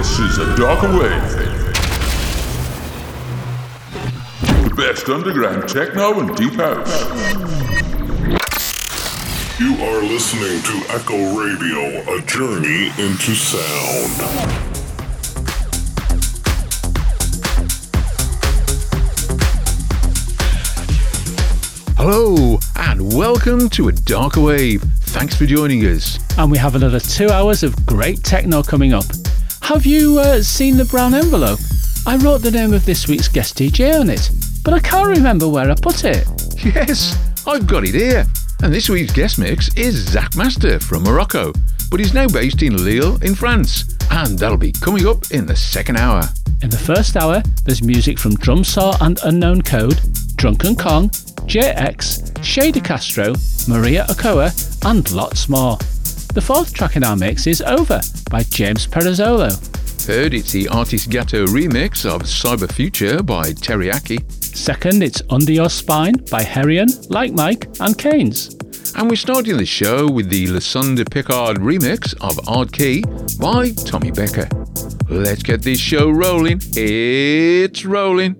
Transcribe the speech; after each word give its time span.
This 0.00 0.18
is 0.18 0.38
a 0.38 0.56
darker 0.56 0.88
wave. 0.98 1.30
The 4.64 4.74
best 4.74 5.06
underground 5.10 5.68
techno 5.68 6.20
and 6.20 6.34
deep 6.38 6.54
house. 6.54 7.02
You 9.60 9.74
are 9.84 10.02
listening 10.02 10.62
to 10.62 10.86
Echo 10.88 11.38
Radio, 11.38 12.16
a 12.16 12.22
journey 12.22 12.86
into 12.96 13.34
sound. 13.34 14.16
Hello, 21.98 22.58
and 22.76 23.14
welcome 23.14 23.68
to 23.68 23.88
A 23.88 23.92
Darker 23.92 24.40
Wave. 24.40 24.82
Thanks 25.00 25.36
for 25.36 25.44
joining 25.44 25.80
us. 25.80 26.18
And 26.38 26.50
we 26.50 26.56
have 26.56 26.74
another 26.74 27.00
two 27.00 27.28
hours 27.28 27.62
of 27.62 27.84
great 27.84 28.24
techno 28.24 28.62
coming 28.62 28.94
up. 28.94 29.04
Have 29.62 29.86
you 29.86 30.18
uh, 30.18 30.42
seen 30.42 30.76
the 30.76 30.84
brown 30.84 31.14
envelope? 31.14 31.60
I 32.06 32.16
wrote 32.16 32.38
the 32.38 32.50
name 32.50 32.72
of 32.72 32.84
this 32.84 33.06
week's 33.06 33.28
guest 33.28 33.56
DJ 33.56 34.00
on 34.00 34.10
it, 34.10 34.30
but 34.64 34.74
I 34.74 34.80
can't 34.80 35.08
remember 35.08 35.48
where 35.48 35.70
I 35.70 35.74
put 35.74 36.04
it. 36.04 36.26
Yes, 36.64 37.16
I've 37.46 37.66
got 37.66 37.84
it 37.84 37.94
here. 37.94 38.26
And 38.62 38.72
this 38.74 38.90
week's 38.90 39.12
guest 39.12 39.38
mix 39.38 39.72
is 39.76 39.94
Zack 39.94 40.36
Master 40.36 40.78
from 40.78 41.04
Morocco, 41.04 41.52
but 41.90 42.00
he's 42.00 42.12
now 42.12 42.28
based 42.28 42.62
in 42.62 42.84
Lille 42.84 43.16
in 43.22 43.34
France. 43.34 43.96
And 44.10 44.38
that'll 44.38 44.58
be 44.58 44.72
coming 44.72 45.06
up 45.06 45.30
in 45.30 45.46
the 45.46 45.56
second 45.56 45.96
hour. 45.96 46.22
In 46.62 46.68
the 46.68 46.76
first 46.76 47.16
hour, 47.16 47.42
there's 47.64 47.82
music 47.82 48.18
from 48.18 48.32
Drumsauw 48.32 49.00
and 49.00 49.18
Unknown 49.24 49.62
Code, 49.62 50.00
Drunken 50.36 50.76
Kong, 50.76 51.10
Jay-x, 51.46 52.32
Shady 52.42 52.80
Castro, 52.80 53.34
Maria 53.68 54.04
Ochoa, 54.10 54.50
and 54.84 55.10
lots 55.12 55.48
more. 55.48 55.78
The 56.32 56.40
fourth 56.40 56.72
track 56.72 56.94
in 56.94 57.02
our 57.02 57.16
mix 57.16 57.48
is 57.48 57.60
Over 57.60 58.00
by 58.30 58.44
James 58.44 58.86
Perazzolo. 58.86 59.52
Third, 59.52 60.32
it's 60.32 60.52
the 60.52 60.68
Artis 60.68 61.04
Gato 61.06 61.44
remix 61.46 62.06
of 62.06 62.22
Cyber 62.22 62.70
Future 62.70 63.20
by 63.20 63.50
Teriaki. 63.50 64.30
Second, 64.40 65.02
it's 65.02 65.20
Under 65.28 65.50
Your 65.50 65.68
Spine 65.68 66.14
by 66.30 66.44
Hereon, 66.44 66.88
Like 67.08 67.32
Mike, 67.32 67.64
and 67.80 67.98
Khainz. 67.98 68.54
And 68.96 69.10
we're 69.10 69.16
starting 69.16 69.56
the 69.56 69.66
show 69.66 70.08
with 70.08 70.28
the 70.30 70.46
Le 70.46 70.60
Son 70.60 70.94
du 70.94 71.04
Picard 71.04 71.58
remix 71.58 72.14
of 72.20 72.38
Hard 72.46 72.72
Key 72.72 73.02
by 73.40 73.72
Tommy 73.72 74.12
Becker. 74.12 74.48
Let's 75.08 75.42
get 75.42 75.62
this 75.62 75.80
show 75.80 76.10
rolling. 76.10 76.60
It's 76.76 77.84
rolling. 77.84 78.36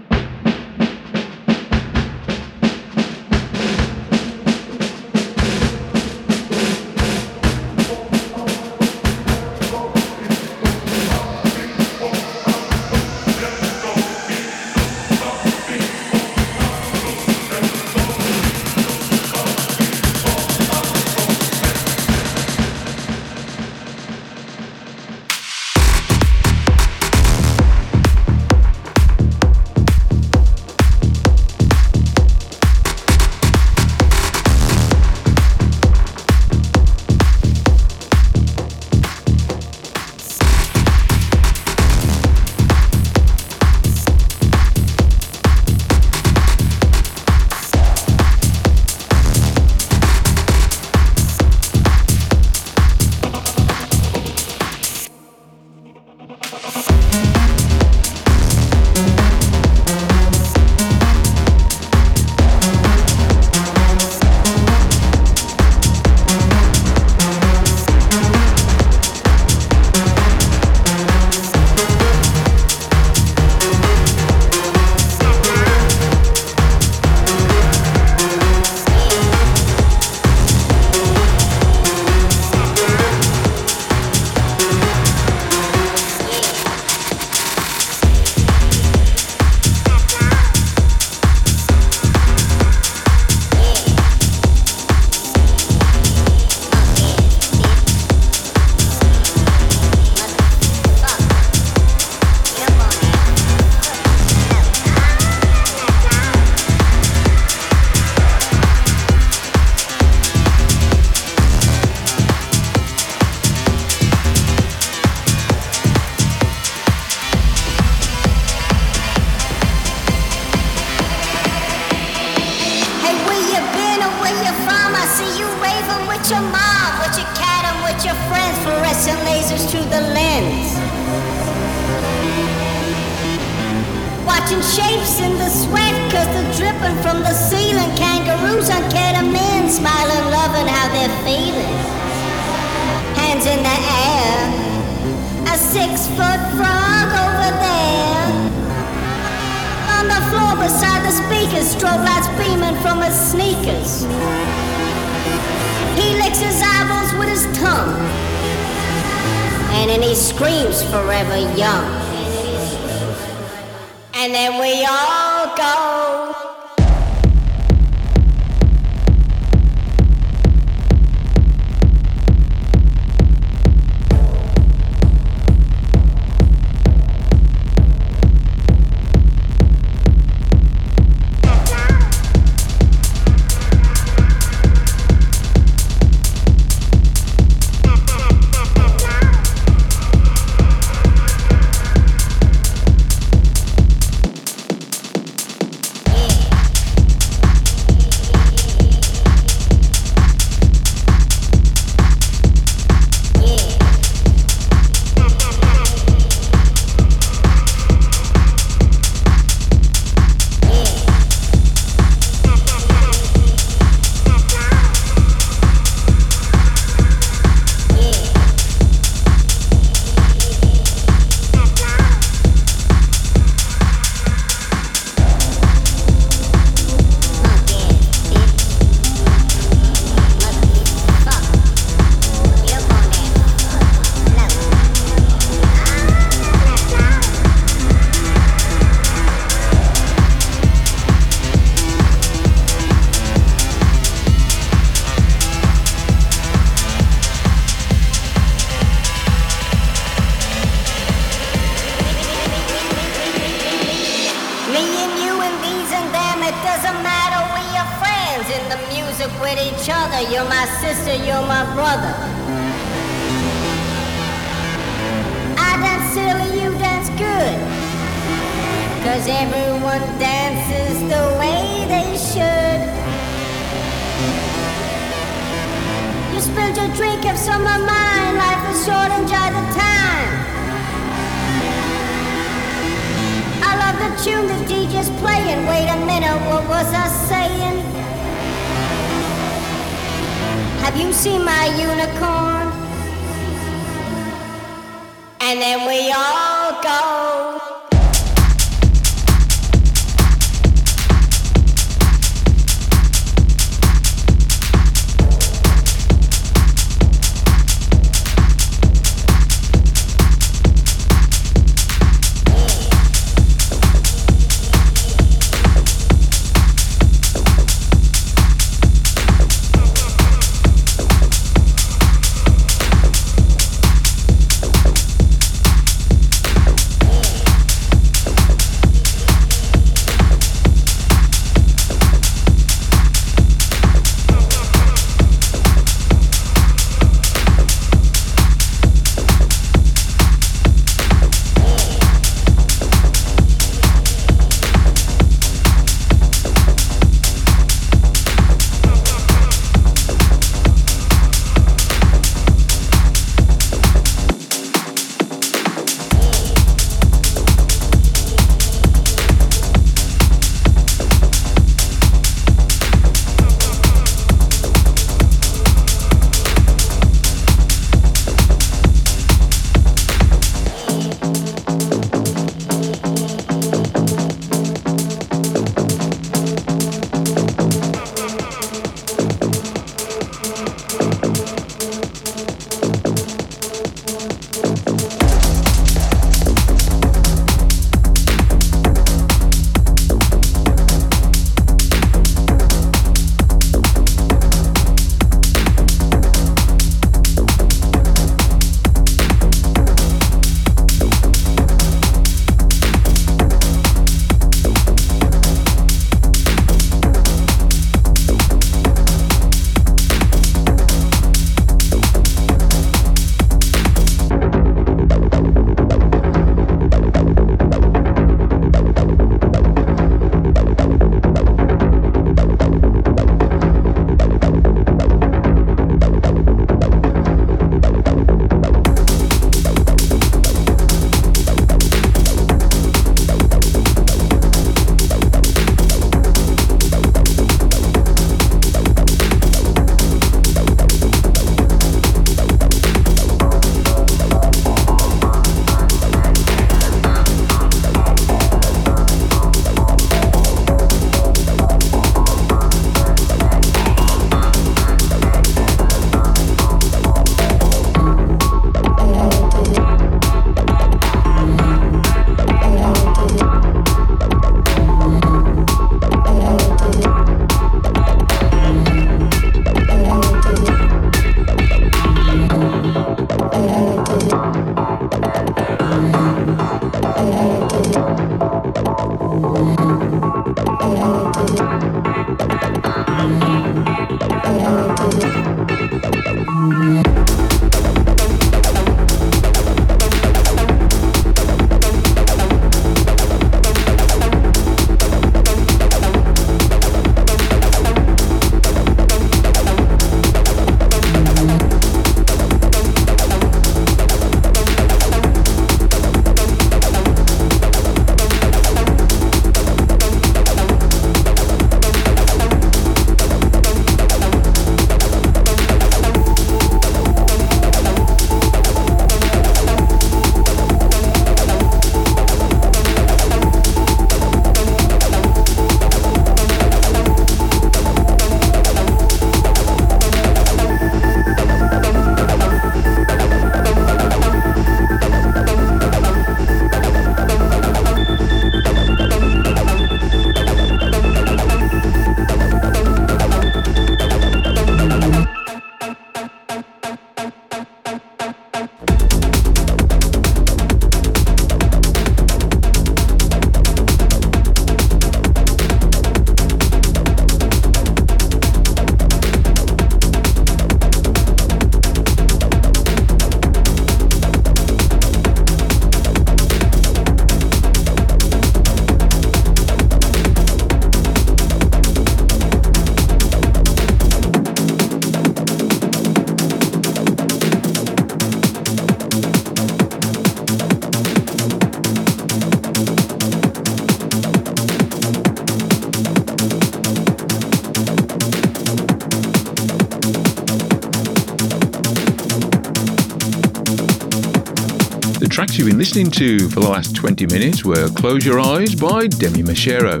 Been 595.76 595.80
listening 595.80 596.10
to 596.12 596.48
for 596.48 596.60
the 596.60 596.70
last 596.70 596.96
20 596.96 597.26
minutes 597.26 597.62
were 597.62 597.90
Close 597.90 598.24
Your 598.24 598.40
Eyes 598.40 598.74
by 598.74 599.08
Demi 599.08 599.42
Machero, 599.42 600.00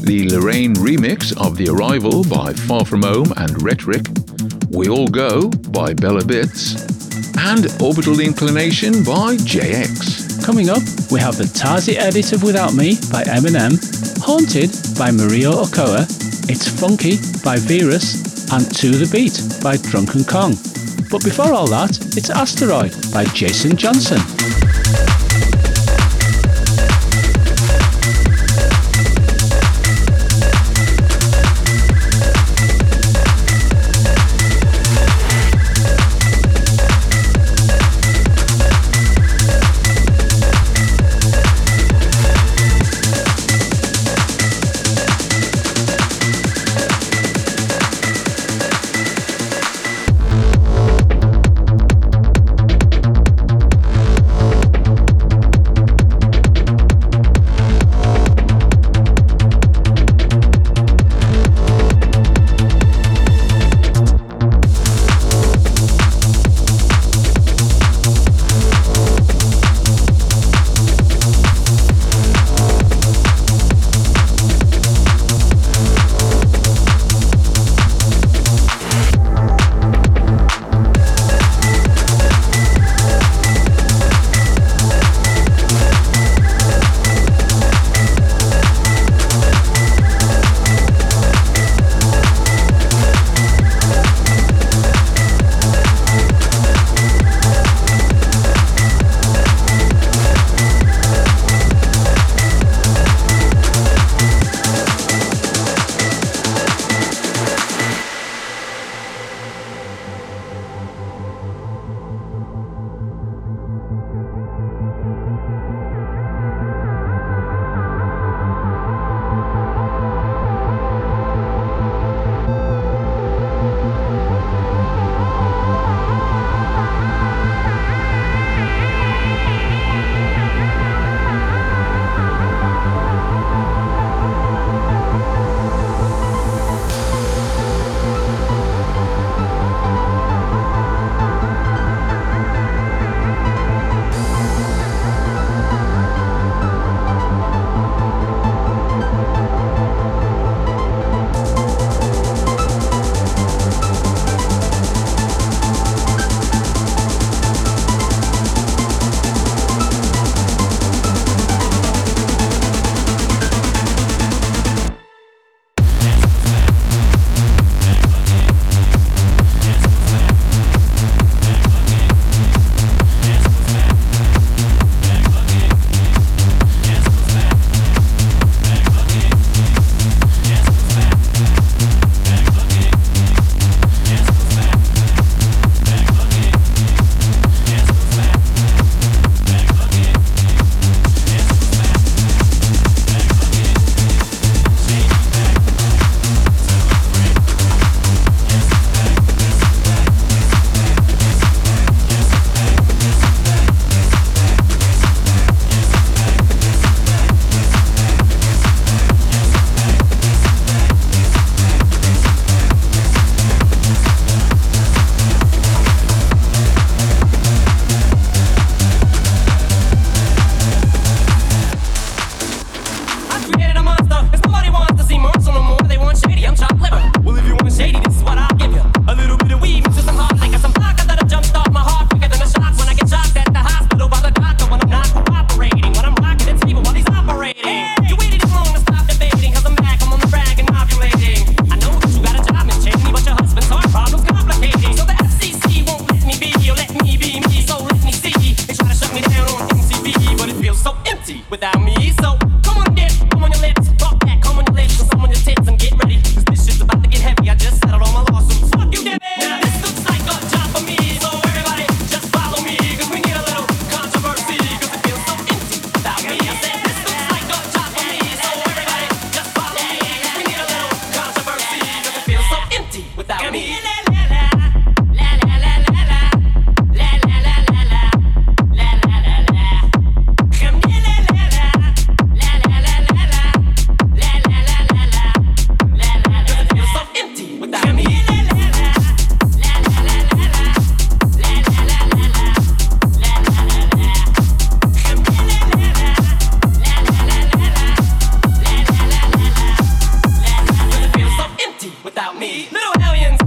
the 0.00 0.26
Lorraine 0.30 0.72
remix 0.76 1.36
of 1.36 1.58
The 1.58 1.68
Arrival 1.68 2.24
by 2.24 2.54
Far 2.54 2.86
From 2.86 3.02
Home 3.02 3.30
and 3.36 3.62
Rhetoric, 3.62 4.06
We 4.70 4.88
All 4.88 5.06
Go 5.06 5.50
by 5.50 5.92
Bella 5.92 6.24
Bits, 6.24 6.80
and 7.36 7.66
Orbital 7.82 8.20
Inclination 8.20 9.04
by 9.04 9.36
Jay-x. 9.36 10.42
Coming 10.46 10.70
up, 10.70 10.80
we 11.10 11.20
have 11.20 11.36
the 11.36 11.44
Tazi 11.44 11.96
edit 11.96 12.32
of 12.32 12.42
Without 12.42 12.72
Me 12.72 12.94
by 13.12 13.22
Eminem, 13.24 13.76
Haunted 14.24 14.72
by 14.98 15.10
Maria 15.10 15.50
Ochoa, 15.50 16.06
It's 16.48 16.66
Funky 16.80 17.18
by 17.44 17.58
Virus, 17.58 18.48
and 18.50 18.64
To 18.76 18.88
The 18.92 19.12
Beat 19.12 19.36
by 19.62 19.76
Drunken 19.76 20.24
Kong. 20.24 20.56
But 21.10 21.22
before 21.22 21.52
all 21.52 21.66
that, 21.66 22.00
it's 22.16 22.30
Asteroid 22.30 22.96
by 23.12 23.26
Jason 23.26 23.76
Johnson. 23.76 24.41
Attention 303.02 303.41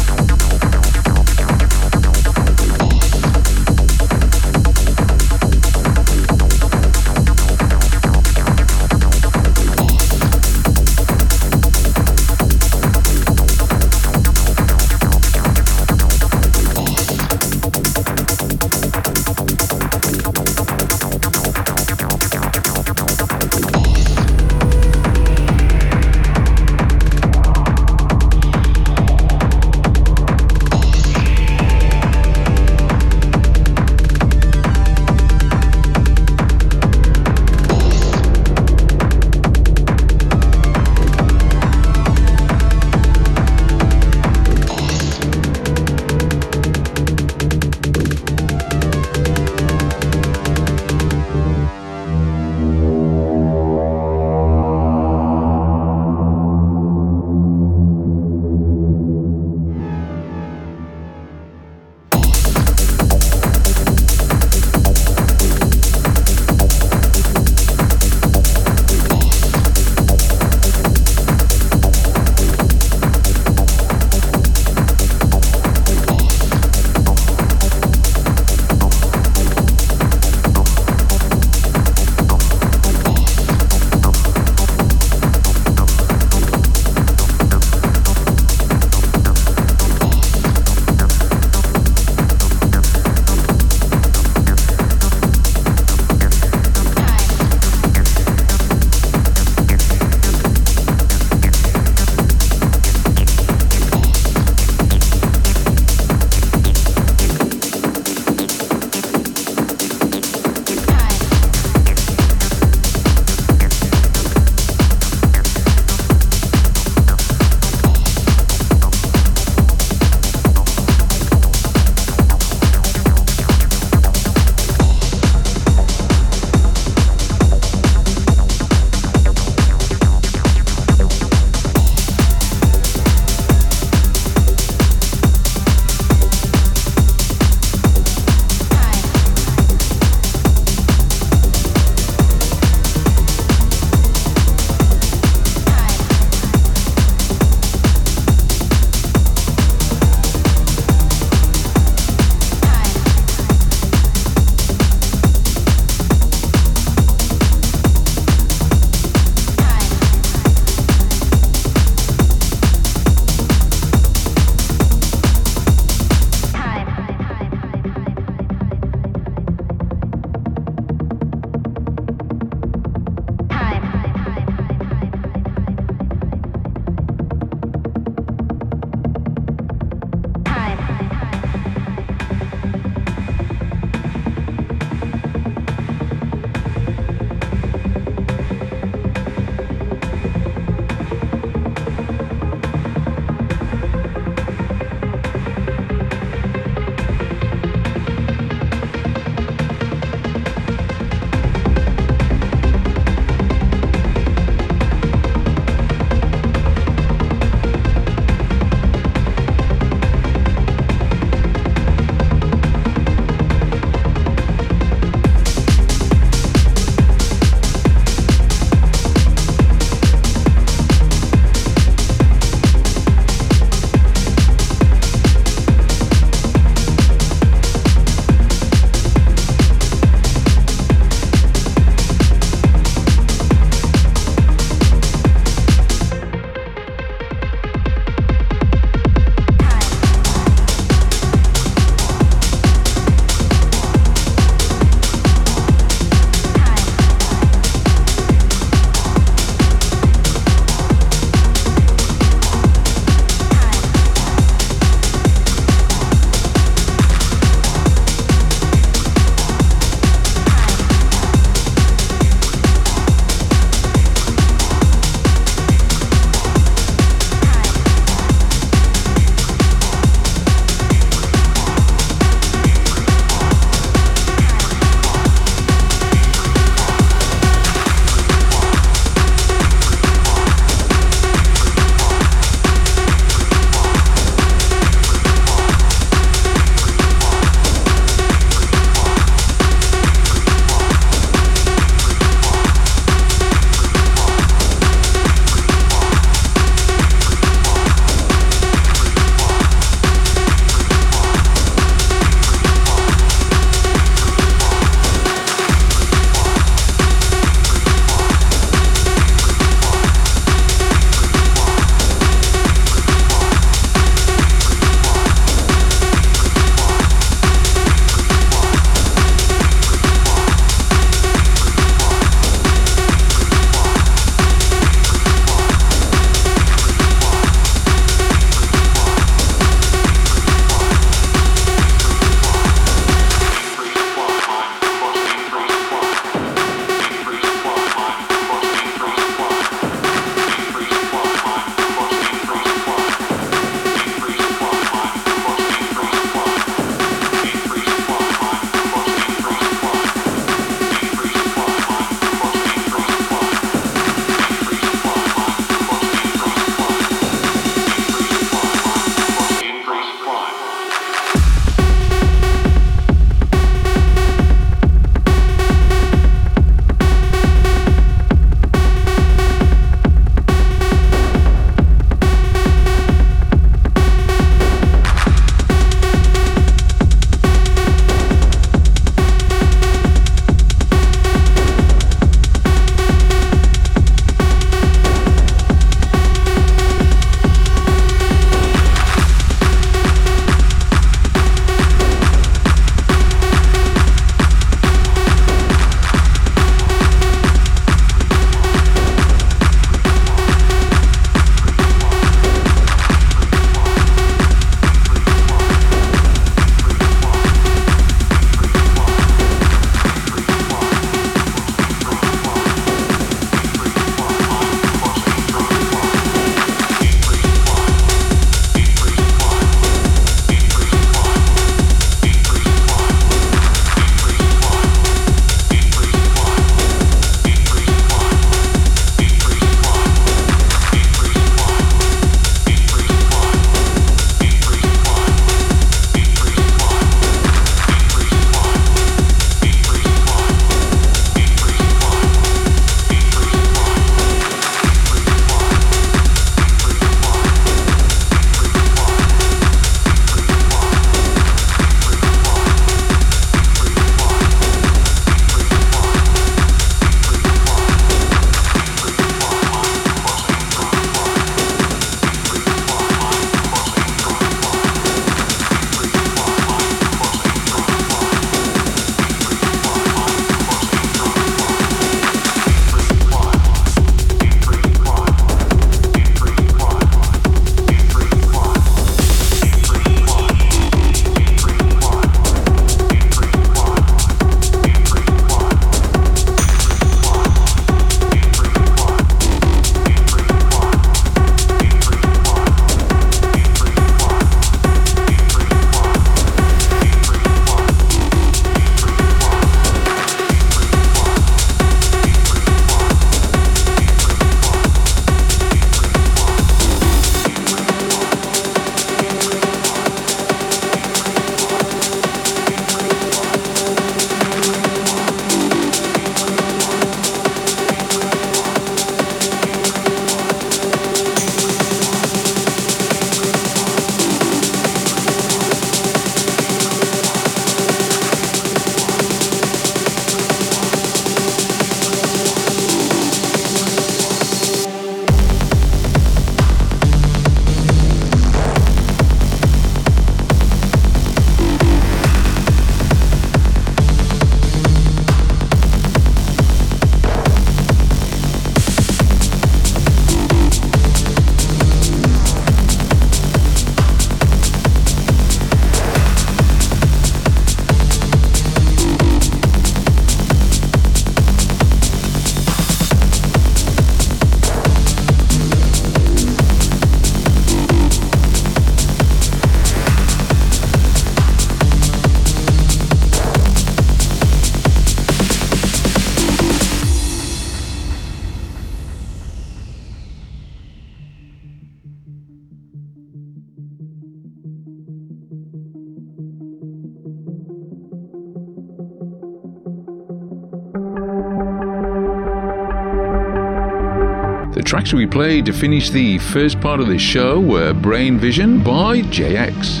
tracks 595.04 595.12
we 595.12 595.26
played 595.26 595.66
to 595.66 595.72
finish 595.72 596.08
the 596.08 596.38
first 596.38 596.80
part 596.80 596.98
of 596.98 597.06
this 597.08 597.20
show 597.20 597.60
were 597.60 597.92
Brain 597.92 598.38
Vision 598.38 598.82
by 598.82 599.20
Jay-x, 599.20 600.00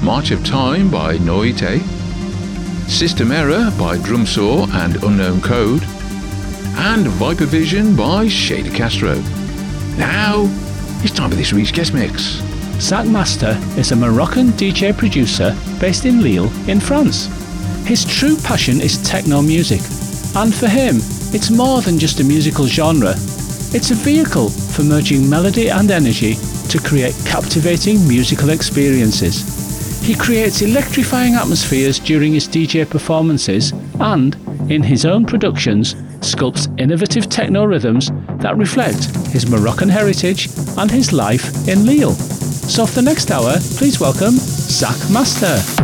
March 0.00 0.30
of 0.30 0.44
Time 0.44 0.88
by 0.88 1.18
Noite, 1.18 1.82
System 2.88 3.32
Error 3.32 3.72
by 3.76 3.96
Drumsauw 3.96 4.68
and 4.74 5.02
Unknown 5.02 5.40
Code, 5.40 5.82
and 6.76 7.08
Viper 7.18 7.46
Vision 7.46 7.96
by 7.96 8.28
Shay 8.28 8.62
de 8.62 8.70
Castro. 8.70 9.16
Now, 9.98 10.44
it's 11.02 11.12
time 11.12 11.30
for 11.30 11.36
this 11.36 11.52
week's 11.52 11.72
guest 11.72 11.92
mix. 11.92 12.40
Zack 12.80 13.08
Master 13.08 13.58
is 13.76 13.90
a 13.90 13.96
Moroccan 13.96 14.48
DJ 14.50 14.96
producer 14.96 15.56
based 15.80 16.04
in 16.04 16.22
Lille, 16.22 16.52
in 16.68 16.78
France. 16.78 17.26
His 17.88 18.04
true 18.04 18.36
passion 18.36 18.80
is 18.80 19.02
techno 19.02 19.42
music, 19.42 19.80
and 20.36 20.54
for 20.54 20.68
him, 20.68 20.98
it's 21.34 21.50
more 21.50 21.80
than 21.80 21.98
just 21.98 22.20
a 22.20 22.24
musical 22.24 22.66
genre. 22.66 23.16
It's 23.74 23.90
a 23.90 23.94
vehicle 23.94 24.50
for 24.50 24.82
merging 24.82 25.30
melody 25.30 25.70
and 25.70 25.90
energy 25.90 26.34
to 26.68 26.78
create 26.78 27.14
captivating 27.24 28.06
musical 28.06 28.50
experiences. 28.50 30.02
He 30.04 30.14
creates 30.14 30.60
electrifying 30.60 31.36
atmospheres 31.36 31.98
during 31.98 32.34
his 32.34 32.46
DJ 32.46 32.88
performances 32.88 33.72
and, 33.98 34.36
in 34.70 34.82
his 34.82 35.06
own 35.06 35.24
productions, 35.24 35.94
sculpts 36.20 36.68
innovative 36.78 37.30
techno 37.30 37.64
rhythms 37.64 38.10
that 38.42 38.58
reflect 38.58 39.06
his 39.28 39.48
Moroccan 39.48 39.88
heritage 39.88 40.50
and 40.76 40.90
his 40.90 41.14
life 41.14 41.66
in 41.66 41.86
Lille. 41.86 42.12
So 42.12 42.84
for 42.84 42.96
the 42.96 43.02
next 43.02 43.30
hour, 43.30 43.54
please 43.78 43.98
welcome 43.98 44.34
Zack 44.34 44.98
Master. 45.10 45.81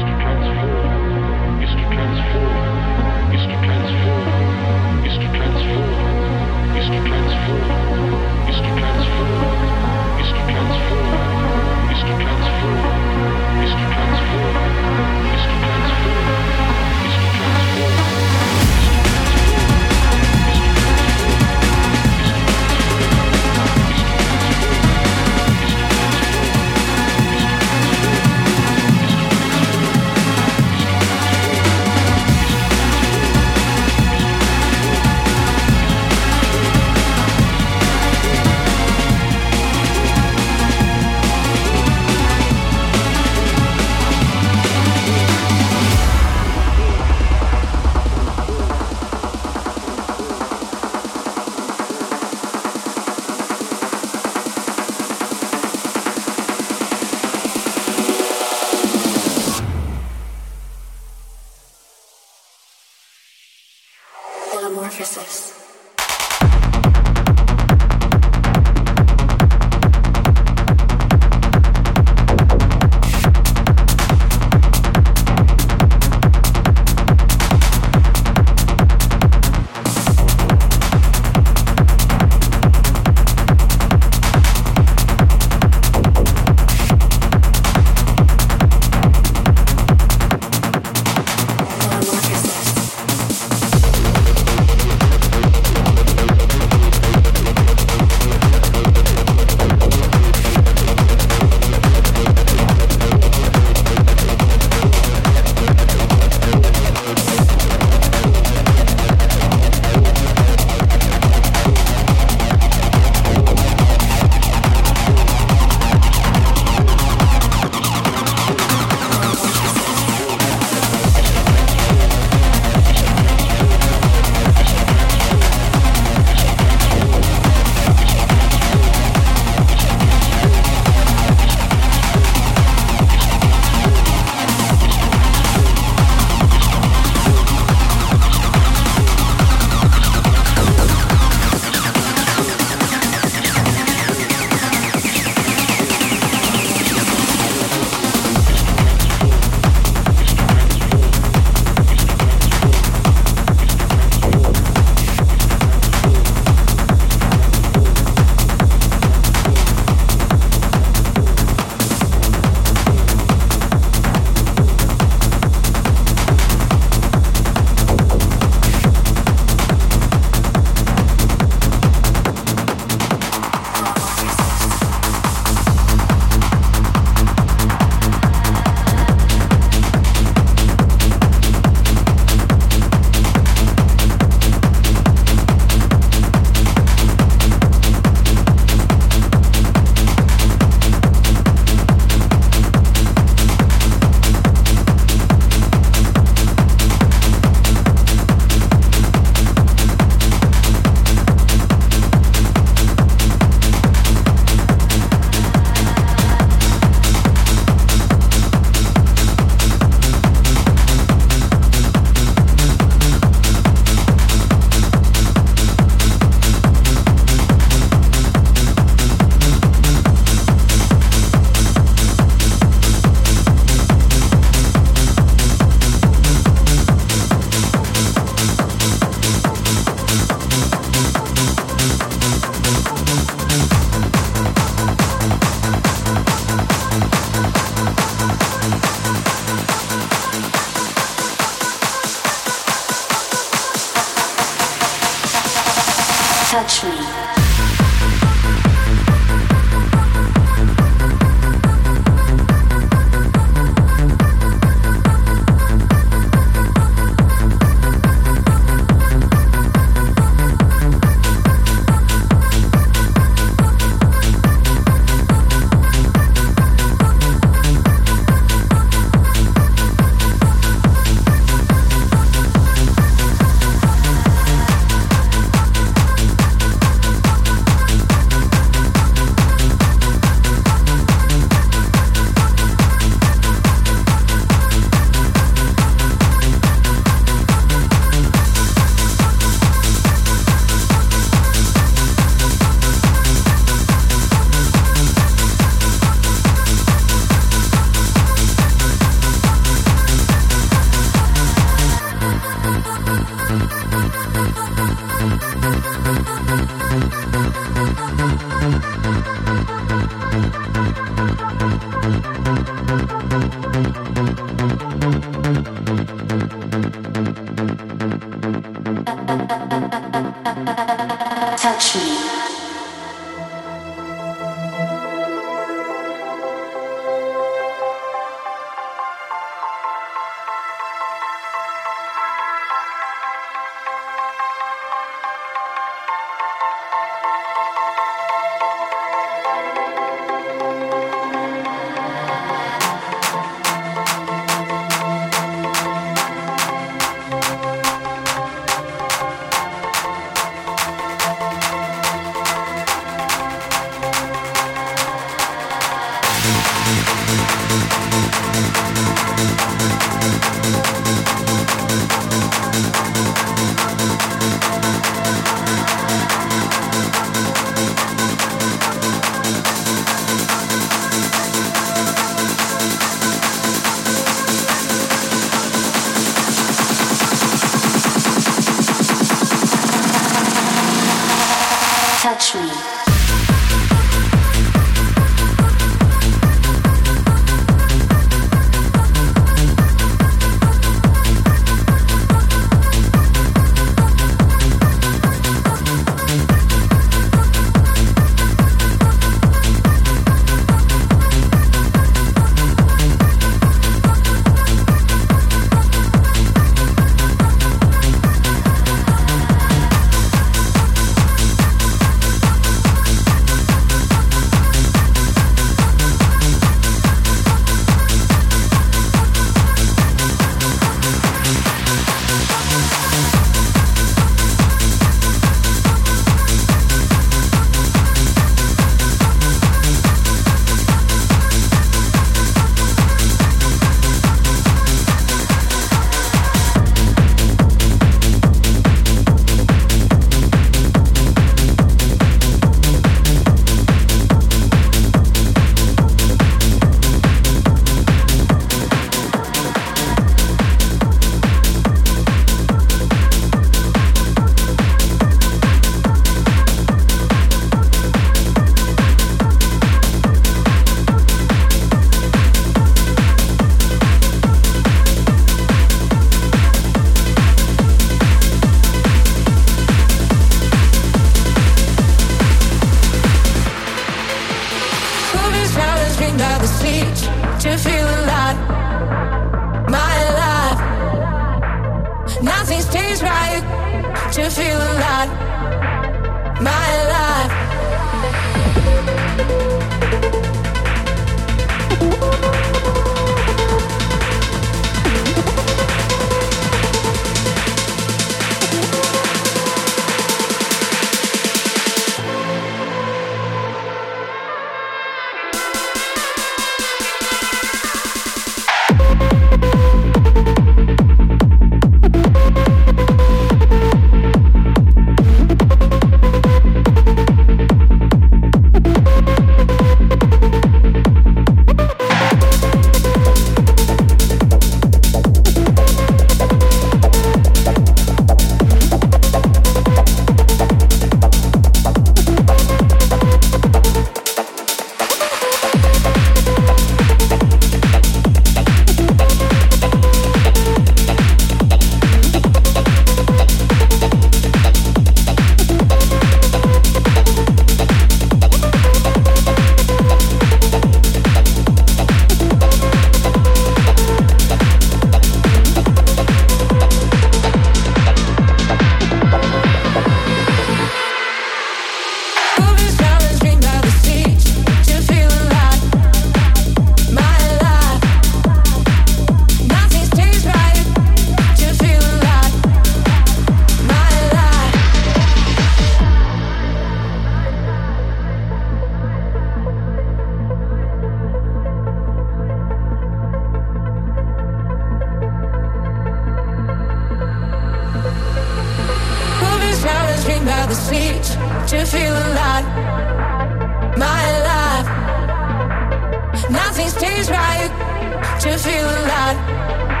To 598.51 598.57
feel 598.57 598.83
alive. 598.83 600.00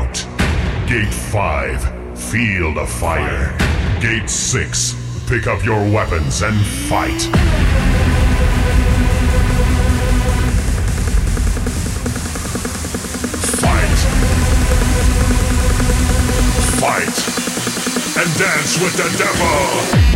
Out. 0.00 0.26
Gate 0.88 1.12
5, 1.12 2.18
field 2.18 2.78
of 2.78 2.90
fire. 2.90 3.56
Gate 4.00 4.28
6, 4.28 4.94
pick 5.28 5.46
up 5.46 5.64
your 5.64 5.80
weapons 5.90 6.42
and 6.42 6.58
fight. 6.88 7.22
Fight. 13.60 13.98
Fight. 16.80 17.16
And 18.20 18.38
dance 18.38 18.80
with 18.80 18.96
the 18.96 19.08
devil. 19.18 20.09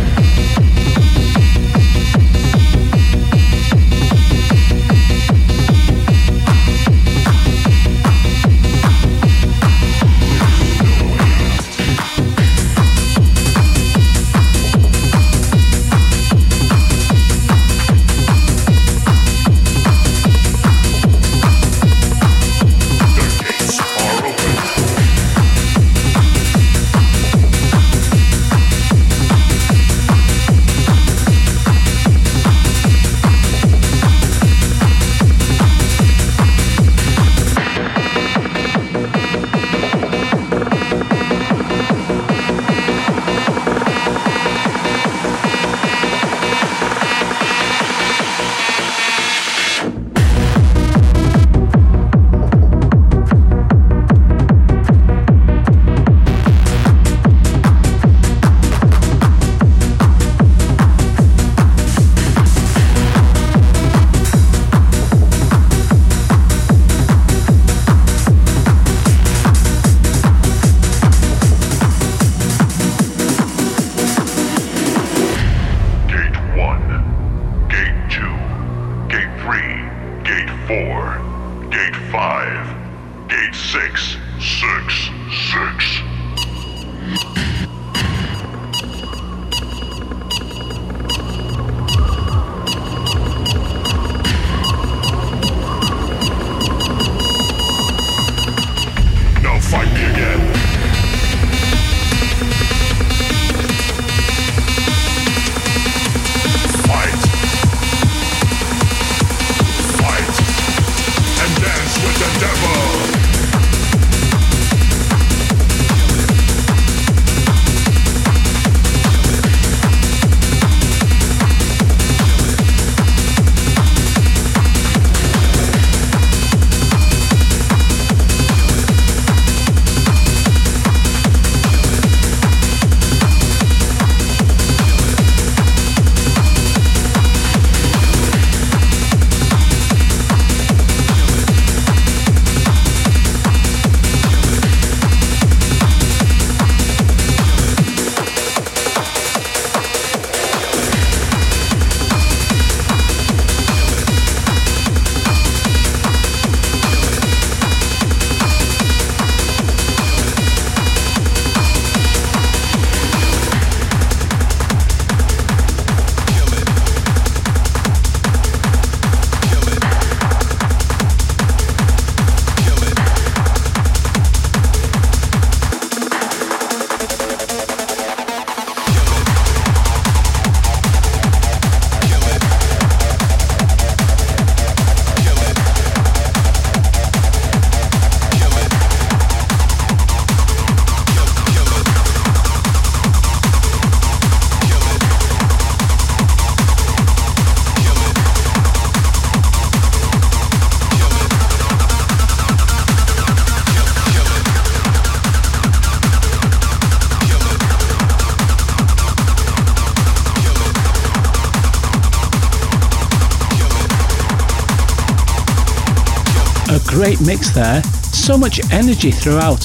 Great 216.95 217.19
mix 217.19 217.49
there, 217.49 217.83
so 217.83 218.37
much 218.37 218.61
energy 218.71 219.11
throughout. 219.11 219.59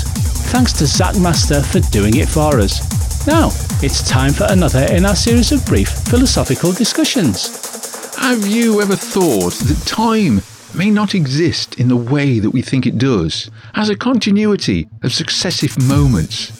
Thanks 0.50 0.72
to 0.72 0.84
Zack 0.84 1.16
Master 1.20 1.62
for 1.62 1.78
doing 1.92 2.16
it 2.16 2.28
for 2.28 2.58
us. 2.58 3.24
Now, 3.24 3.50
it's 3.84 4.02
time 4.02 4.32
for 4.32 4.48
another 4.50 4.84
in 4.90 5.06
our 5.06 5.14
series 5.14 5.52
of 5.52 5.64
brief 5.64 5.88
philosophical 5.88 6.72
discussions. 6.72 8.16
Have 8.16 8.44
you 8.48 8.82
ever 8.82 8.96
thought 8.96 9.52
that 9.52 9.80
time 9.86 10.42
may 10.76 10.90
not 10.90 11.14
exist 11.14 11.78
in 11.78 11.86
the 11.86 11.96
way 11.96 12.40
that 12.40 12.50
we 12.50 12.62
think 12.62 12.84
it 12.84 12.98
does, 12.98 13.48
as 13.76 13.90
a 13.90 13.96
continuity 13.96 14.88
of 15.04 15.12
successive 15.12 15.78
moments? 15.86 16.50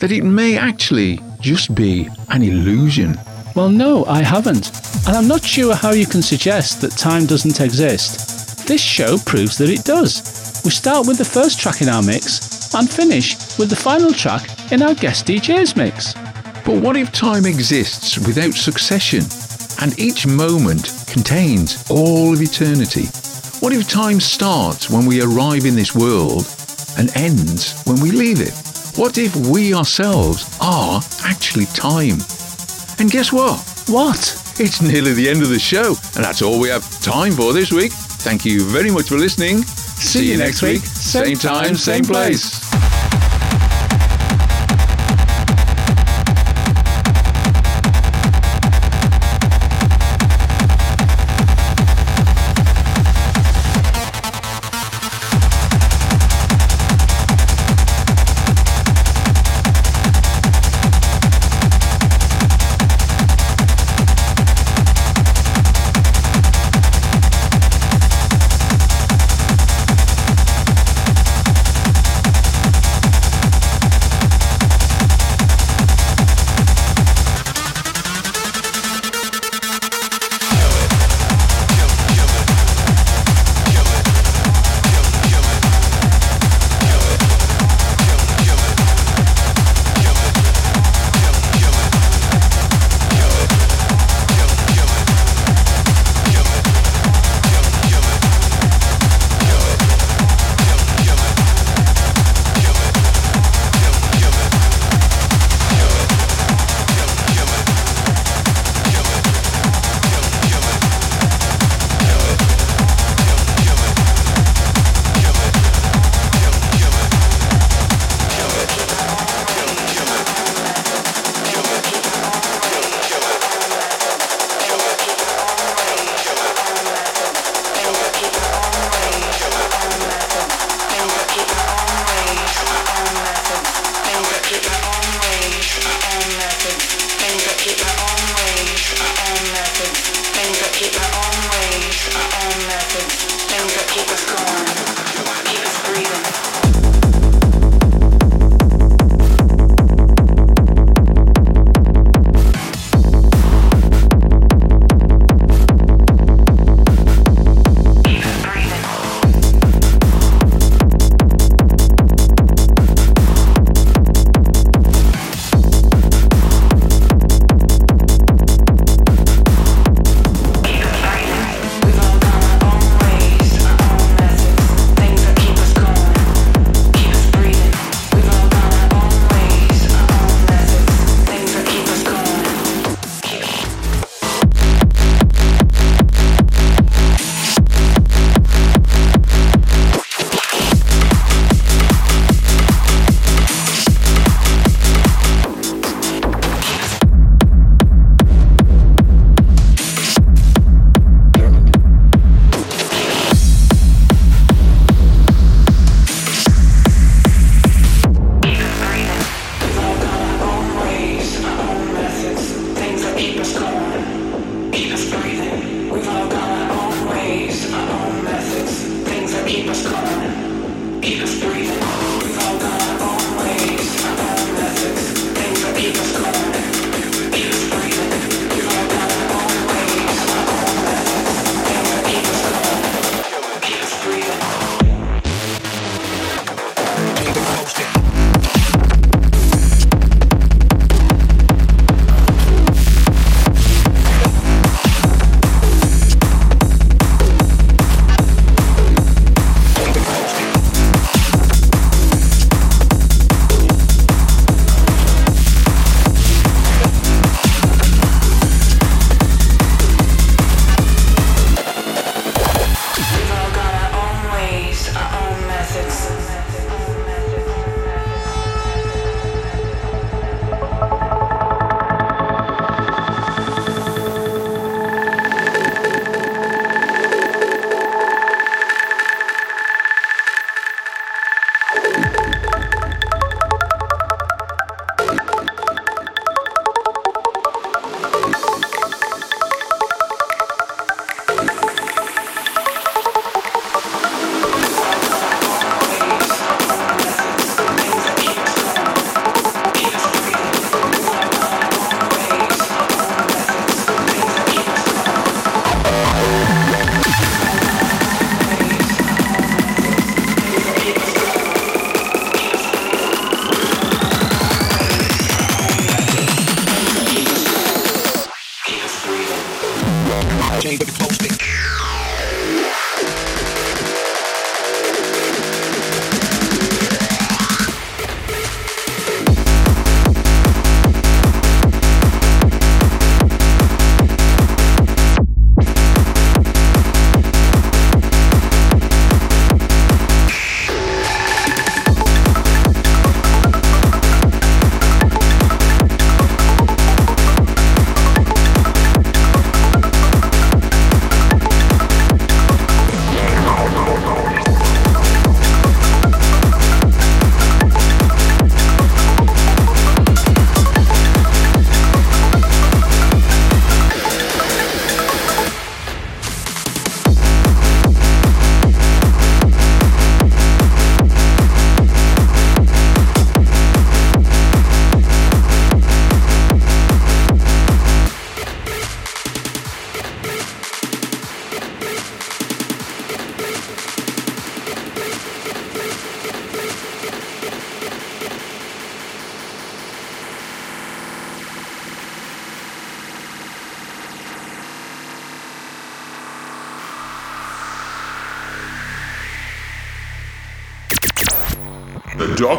That 0.00 0.12
it 0.12 0.22
may 0.22 0.58
actually 0.58 1.18
just 1.40 1.74
be 1.74 2.10
an 2.28 2.42
illusion? 2.42 3.16
Well, 3.56 3.70
no, 3.70 4.04
I 4.04 4.20
haven't, 4.20 4.70
and 5.06 5.16
I'm 5.16 5.28
not 5.28 5.42
sure 5.42 5.74
how 5.74 5.92
you 5.92 6.04
can 6.04 6.20
suggest 6.20 6.82
that 6.82 6.92
time 6.92 7.24
doesn't 7.24 7.58
exist. 7.58 8.33
This 8.66 8.80
show 8.80 9.18
proves 9.18 9.58
that 9.58 9.68
it 9.68 9.84
does. 9.84 10.62
We 10.64 10.70
start 10.70 11.06
with 11.06 11.18
the 11.18 11.24
first 11.24 11.60
track 11.60 11.82
in 11.82 11.88
our 11.90 12.02
mix 12.02 12.74
and 12.74 12.88
finish 12.88 13.36
with 13.58 13.68
the 13.68 13.76
final 13.76 14.10
track 14.10 14.72
in 14.72 14.80
our 14.80 14.94
guest 14.94 15.26
DJ's 15.26 15.76
mix. 15.76 16.14
But 16.64 16.80
what 16.80 16.96
if 16.96 17.12
time 17.12 17.44
exists 17.44 18.16
without 18.26 18.54
succession, 18.54 19.20
and 19.82 19.98
each 19.98 20.26
moment 20.26 21.04
contains 21.06 21.84
all 21.90 22.32
of 22.32 22.40
eternity? 22.40 23.04
What 23.60 23.74
if 23.74 23.86
time 23.86 24.18
starts 24.18 24.88
when 24.88 25.04
we 25.04 25.20
arrive 25.20 25.66
in 25.66 25.74
this 25.74 25.94
world 25.94 26.46
and 26.96 27.14
ends 27.18 27.82
when 27.84 28.00
we 28.00 28.12
leave 28.12 28.40
it? 28.40 28.54
What 28.96 29.18
if 29.18 29.36
we 29.36 29.74
ourselves 29.74 30.56
are 30.62 31.02
actually 31.22 31.66
time? 31.66 32.16
And 32.98 33.10
guess 33.10 33.30
what? 33.30 33.60
What? 33.88 34.18
It's 34.58 34.80
nearly 34.80 35.12
the 35.12 35.28
end 35.28 35.42
of 35.42 35.50
the 35.50 35.58
show, 35.58 35.96
and 36.16 36.24
that's 36.24 36.40
all 36.40 36.58
we 36.58 36.70
have 36.70 36.88
time 37.02 37.32
for 37.32 37.52
this 37.52 37.70
week. 37.70 37.92
Thank 38.24 38.46
you 38.46 38.64
very 38.64 38.90
much 38.90 39.10
for 39.10 39.18
listening. 39.18 39.58
See, 39.58 40.32
you 40.32 40.38
next 40.38 40.62
week. 40.62 40.80
Same 40.80 41.36
time, 41.36 41.76
same 41.76 42.04
place. 42.04 42.73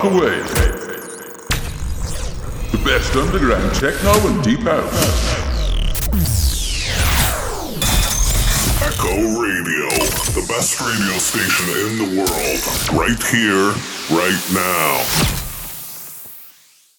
Darker 0.06 0.35